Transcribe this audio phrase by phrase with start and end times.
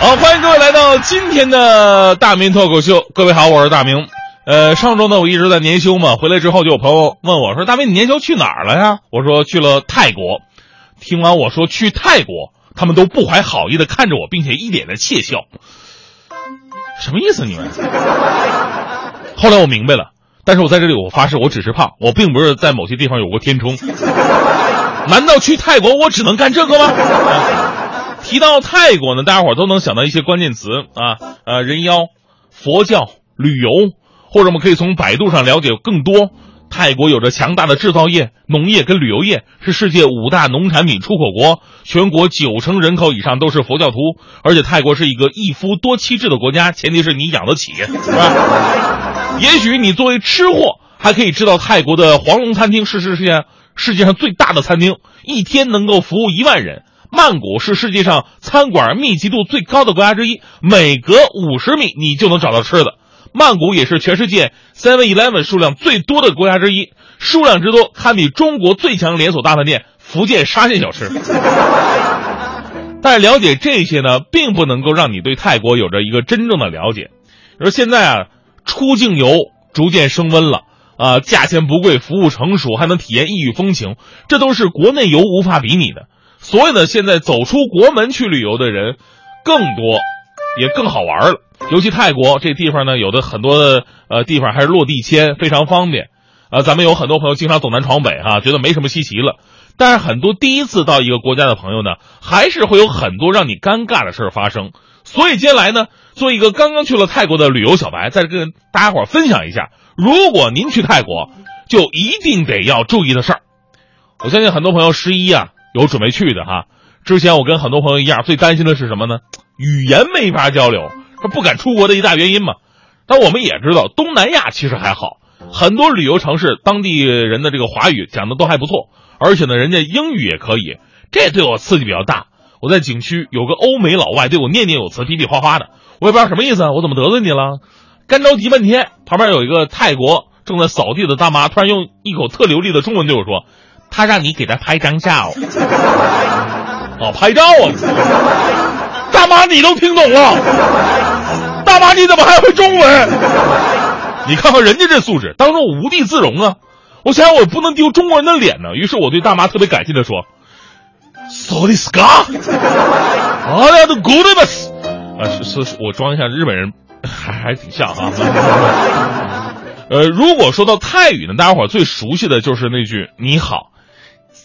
[0.00, 3.04] 好，欢迎各位来到今天的大明脱口秀。
[3.12, 4.06] 各位好，我是大明。
[4.46, 10.38] 呃，上周呢，我一直在年休嘛，回来之后就有朋友问我说：“大明，你年休去哪儿了呀？”我说：“去了泰国。”
[11.02, 15.38] 听完我说去泰国，他们都不怀好意的看着我，并且一脸的窃笑。
[17.00, 17.68] 什么意思你们？
[19.36, 20.12] 后来我明白了，
[20.44, 23.76] 但是我在这里我发誓，我只是胖，我并不是在某些地方有过填充。
[25.08, 26.92] 难道去泰国我只能干这个吗？
[28.28, 31.16] 提到泰国呢，大家伙都能想到一些关键词啊，
[31.46, 32.08] 呃，人妖、
[32.50, 33.08] 佛教、
[33.38, 33.70] 旅游，
[34.28, 36.30] 或者我们可以从百度上了解更多。
[36.68, 43.96] 泰国有着强大的制造业、农业跟旅游业，是世界五大农产品出口国，全国九成人口以上都是佛教徒，
[44.42, 49.38] 而且泰国是一个一夫多妻制的国家，前提是你养得起，是吧？
[49.40, 56.82] 也许你作为吃货，还可以知道泰国的黄龙餐厅是世界世界上最大的餐厅，一天能够服务一万人。
[57.18, 62.94] 曼谷是世界上餐馆密集度最高的国家之一，每隔五十米你就能找到吃的。
[63.32, 71.10] 曼谷也是全世界 Seven Eleven 数量最多的国家之一，数量之多堪比中国最强连锁大饭店福建沙县小吃。
[73.02, 77.10] 但了解这些呢，并不能够让你对泰国有着一个真正的了解。
[77.60, 78.26] 说现在啊，
[78.64, 79.32] 出境游
[79.72, 80.60] 逐渐升温了
[80.96, 83.96] 啊，价钱不贵，服务成熟，还能体验异域风情，
[84.28, 86.06] 这都是国内游无法比拟的。
[86.48, 88.96] 所以呢，现在走出国门去旅游的人
[89.44, 89.98] 更多，
[90.58, 91.42] 也更好玩了。
[91.70, 96.06] 尤其泰国这地方呢，有的很多的呃地方还是落地签，非常方便。
[96.48, 99.36] 啊，咱们有很多朋友经常走南闯北哈，觉得没什么稀奇了。
[99.76, 104.70] 但是很多第一次到一个国家的朋友呢，还是会有很多让你尴尬的事儿发生。
[105.04, 111.28] 所以接下来呢，做一个刚刚去了泰国的旅游小白，再跟大家伙分享一下，如果您去泰国，
[111.68, 113.40] 就一定得要注意的事儿。
[114.24, 116.66] 我相信很多朋友十一啊有准备去的哈。
[117.04, 119.18] 之前我跟很多朋友一样，最担心的是什么呢？
[119.56, 120.90] 语言没法交流。
[121.20, 122.54] 他不敢出国的一大原因嘛，
[123.06, 125.18] 但我们也知道东南亚其实还好，
[125.52, 128.88] 很多旅游城市当地人的这个华语讲的都还不错，
[129.18, 130.78] 而且呢，人家英语也可以，
[131.10, 132.26] 这对我刺激比较大。
[132.60, 137.58] 我在景区有个欧美老外对我念念有词、比比划划的，我也不知道什么意思，我怎么得罪你了？
[138.06, 143.44] 干着急半天，旁边有一个泰国正在扫地的大妈，突然用一口特流利的中文对我说
[143.90, 145.32] ：“他让你给他拍张照。
[147.00, 147.70] ”哦，拍照啊！
[149.12, 150.34] 大妈，你都听懂了？
[151.64, 153.08] 大妈，你怎么还会中文？
[154.26, 156.56] 你看看人家这素质，当时我无地自容啊！
[157.04, 158.74] 我想想，我不能丢中国人的脸呢。
[158.74, 160.26] 于是我对大妈特别感谢的说
[161.30, 164.42] ：“Sorry, ska，啊，呀，都 good 的
[165.22, 166.72] 啊，是是，我装一下日本人，
[167.08, 168.12] 还还挺像啊。
[169.88, 173.70] 呃，如果说到泰语呢，大家伙最熟悉的就是那句“你好”，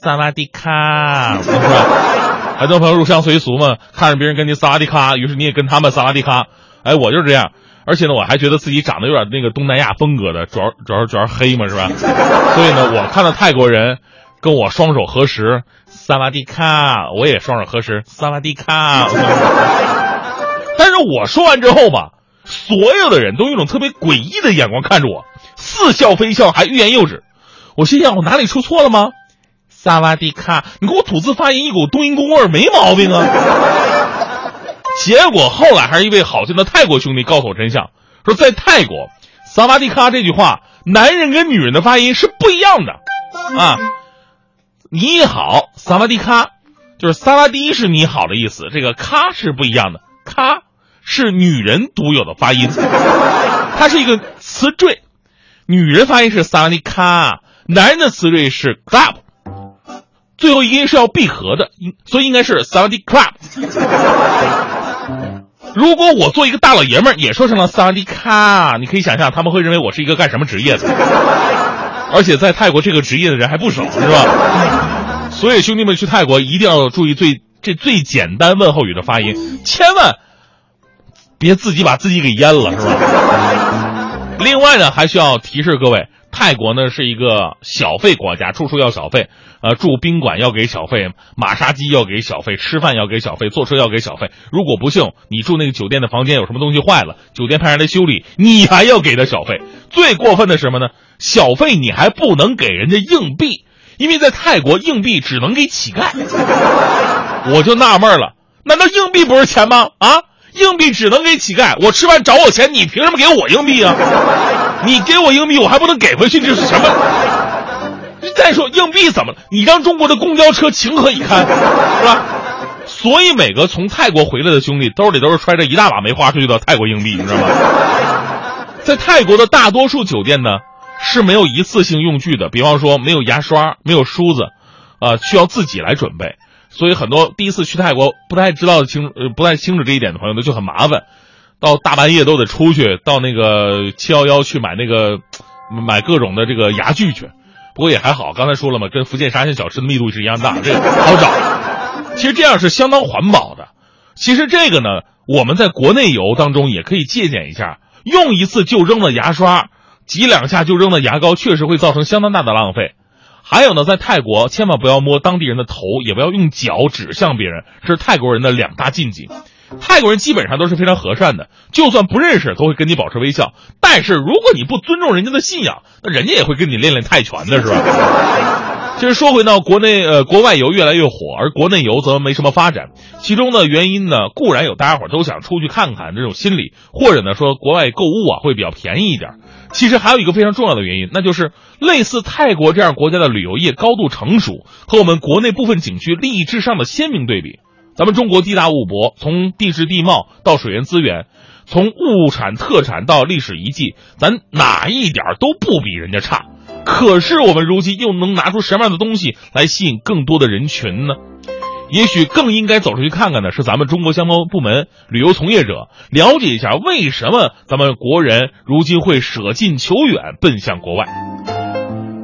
[0.01, 2.57] 萨瓦迪卡，是吧？
[2.59, 6.47] 很多朋友入乡随俗嘛，看着别人跟你萨瓦迪卡，于是你也跟他们萨瓦迪卡。
[6.83, 7.51] 哎，我就是这样，
[7.85, 11.89] 而且呢，我还觉得自己长得有点那个东南亚风格的，主要主要主要黑嘛，是吧？
[12.55, 13.99] 所以呢，我看到泰国人
[14.41, 19.07] 跟我双手合十，萨瓦迪卡，我也双手合十，萨瓦迪卡。
[20.77, 22.09] 但是我说完之后吧，
[22.43, 25.23] 所有的人都用一种特别诡异的眼光看着我，
[25.55, 27.23] 似笑非笑，还欲言又止。
[27.75, 29.09] 我心想，我哪里出错了吗？
[29.83, 33.27] 萨瓦迪卡，你给我吐字发音一股冬阴功味儿，没毛病啊。
[35.03, 37.89] 结果后来还是一位好心的泰国兄弟告诉我真相，
[38.23, 39.09] 说在泰国
[39.45, 42.93] ，“萨瓦迪卡”这句话，男人跟女人的发音是不一样的
[43.59, 43.77] 啊。
[44.89, 46.51] 你好，萨瓦迪卡，
[46.97, 50.61] 就是萨瓦迪是你好的意思，这个卡是不一样的，卡
[51.03, 52.69] 是女人独有的发音，
[53.77, 55.01] 它是一个词缀，
[55.65, 59.15] 女人发音是萨瓦迪卡，男人的词缀是 club，
[60.37, 61.69] 最后一音是要闭合的，
[62.05, 63.29] 所以应该是萨瓦迪 club。
[65.75, 70.87] 如果我做一个大老爷们儿也说成了萨瓦迪卡，你可以想象他们会认为我是一个干什么职业的，
[72.13, 75.29] 而且在泰国这个职业的人还不少，是吧？
[75.31, 80.15] 所以兄弟们去泰国一定要注意最这最简单问候语的发音，千万
[81.39, 82.95] 别自己把自己给淹了，是吧？
[84.39, 86.07] 另外呢，还需要提示各位。
[86.33, 89.29] 泰国呢是一个小费国家，处处要小费，
[89.61, 94.31] 呃，住宾馆要给小费，马杀鸡要给小费，吃饭要给小费，坐车要给小费。
[94.51, 99.61] 如果不幸你住那个酒店的房间有什么东西坏了，酒店派人来修理，你还要给他小费。
[99.91, 100.87] 最过分的是什么呢？
[101.19, 103.65] 小费你还不能给人家硬币，
[103.97, 106.07] 因为在泰国硬币只能给乞丐。
[107.53, 108.33] 我就纳闷了，
[108.65, 109.89] 难道硬币不是钱吗？
[109.99, 110.23] 啊，
[110.59, 113.95] 硬币只能给乞丐，我吃饭找我钱，你凭什么给我硬币啊？
[114.85, 116.85] 你给我硬币，我还不能给回去，这是什么？
[118.35, 119.37] 再说硬币怎么了？
[119.51, 122.23] 你让中国的公交车情何以堪，是吧？
[122.85, 127.47] 所以每个从泰国回来的兄弟兜里都是揣着一大把没花出去的泰国硬币，你知道吗？
[128.83, 130.59] 在泰国的大多数酒店呢
[130.99, 134.43] 是没有一次性用具的，比方说没有牙刷、没有梳子，
[134.99, 136.35] 啊，需要自己来准备。
[136.69, 141.03] 所以很多第一次去泰国不太知道清呃不太清楚这一点的朋友呢就很麻烦，
[141.63, 145.19] 到大半夜都得出去到那个七幺幺去买那个
[145.87, 147.29] 买各种的这个牙具去。
[147.73, 151.31] 不过也还好，刚才说了嘛，跟福建沙县小吃的密度是一样大，这个好找。
[152.17, 153.69] 其实这样是相当环保的。
[154.13, 154.89] 其实这个呢，
[155.25, 159.69] 我们在国内游当中也可以借鉴一下，用一次就扔的牙刷，
[160.05, 162.93] 挤两下就扔的牙膏，确实会造成相当大的浪费。
[163.41, 165.75] 还有呢，在泰国千万不要摸当地人的头，
[166.05, 169.29] 也不要用脚指向别人，这是泰国人的两大禁忌。
[169.79, 173.53] 泰国人基本上都是非常和善的，就算不认识都会跟你保持微笑。
[173.79, 178.95] 但是如果你不尊重人家的信仰，那人家也会跟你练练泰拳的，是吧？
[178.97, 182.91] 其实说回到国内，呃，国外游越来越火，而国内游则没什么发展。
[183.19, 189.39] 其中的原因呢，固然有大家伙都想出去看看这种心理，或者呢说国外购物啊会比较便宜一点。
[189.71, 197.59] 其实还有一个非常重要的原因，那就是类似泰国这样国家的旅游业高度成熟，和我们国内部分景区利益至上的鲜明对比。
[197.95, 201.25] 咱们中国地大物博，从地质地貌到水源资源，
[201.65, 206.45] 从物产特产到历史遗迹，咱哪一点都不比人家差。
[206.85, 211.13] 可是我们如今又能拿出什么样的东西来吸引更多的人群呢？
[211.91, 221.05] 也许更应该走出去看看的是咱们中国相关部门、旅游从业者，了解一下为什么咱们国人如今会舍近求远，奔向国外。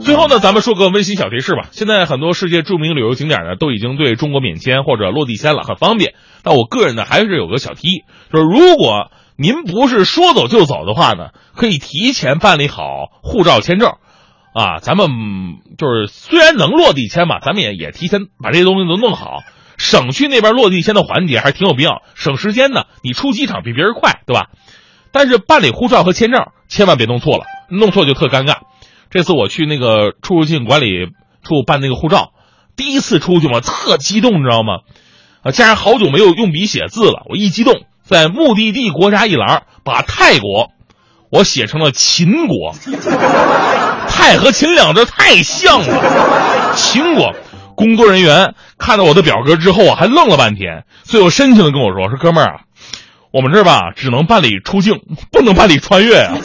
[0.09, 1.67] 最后呢，咱们说个温馨小提示吧。
[1.69, 6.15] 现在很多世界著名旅游景点呢，都已经对中国免签或者落地签了，很方便。
[6.41, 8.03] 但我个人呢，还是有个小提议，
[8.33, 12.81] 就是如果您不是说走就走的话呢，可以提前办理好
[13.21, 13.97] 护照签证，
[14.51, 15.09] 啊，咱们
[15.77, 19.43] 就是虽然能落地签嘛，咱们也也提前把这些东西都弄好，
[19.77, 22.87] 省去那边落地签的环节，还是挺有必要，省时间的。
[23.03, 24.47] 你出机场比别人快，对吧？
[25.11, 28.61] 但是办理护照和签证千万别弄错了，弄错就特尴尬。
[29.09, 31.07] 这次我去那个出入境管理
[31.43, 32.31] 处办那个护照，
[32.75, 34.79] 第一次出去嘛，特激动，你知道吗？
[35.41, 37.73] 啊，加上好久没有用笔写字了，我一激动，
[38.03, 40.71] 在目的地国家一栏把泰国
[41.31, 42.75] 我写成了秦国，
[44.07, 47.33] 泰和秦两字太像了，秦国。
[47.75, 52.59] 工作人员看到我的表格之后啊，还愣了半天，最后深情的跟我说：“说哥们儿啊，
[53.31, 54.99] 我们这儿吧只能办理出境，
[55.31, 56.35] 不能办理穿越啊。”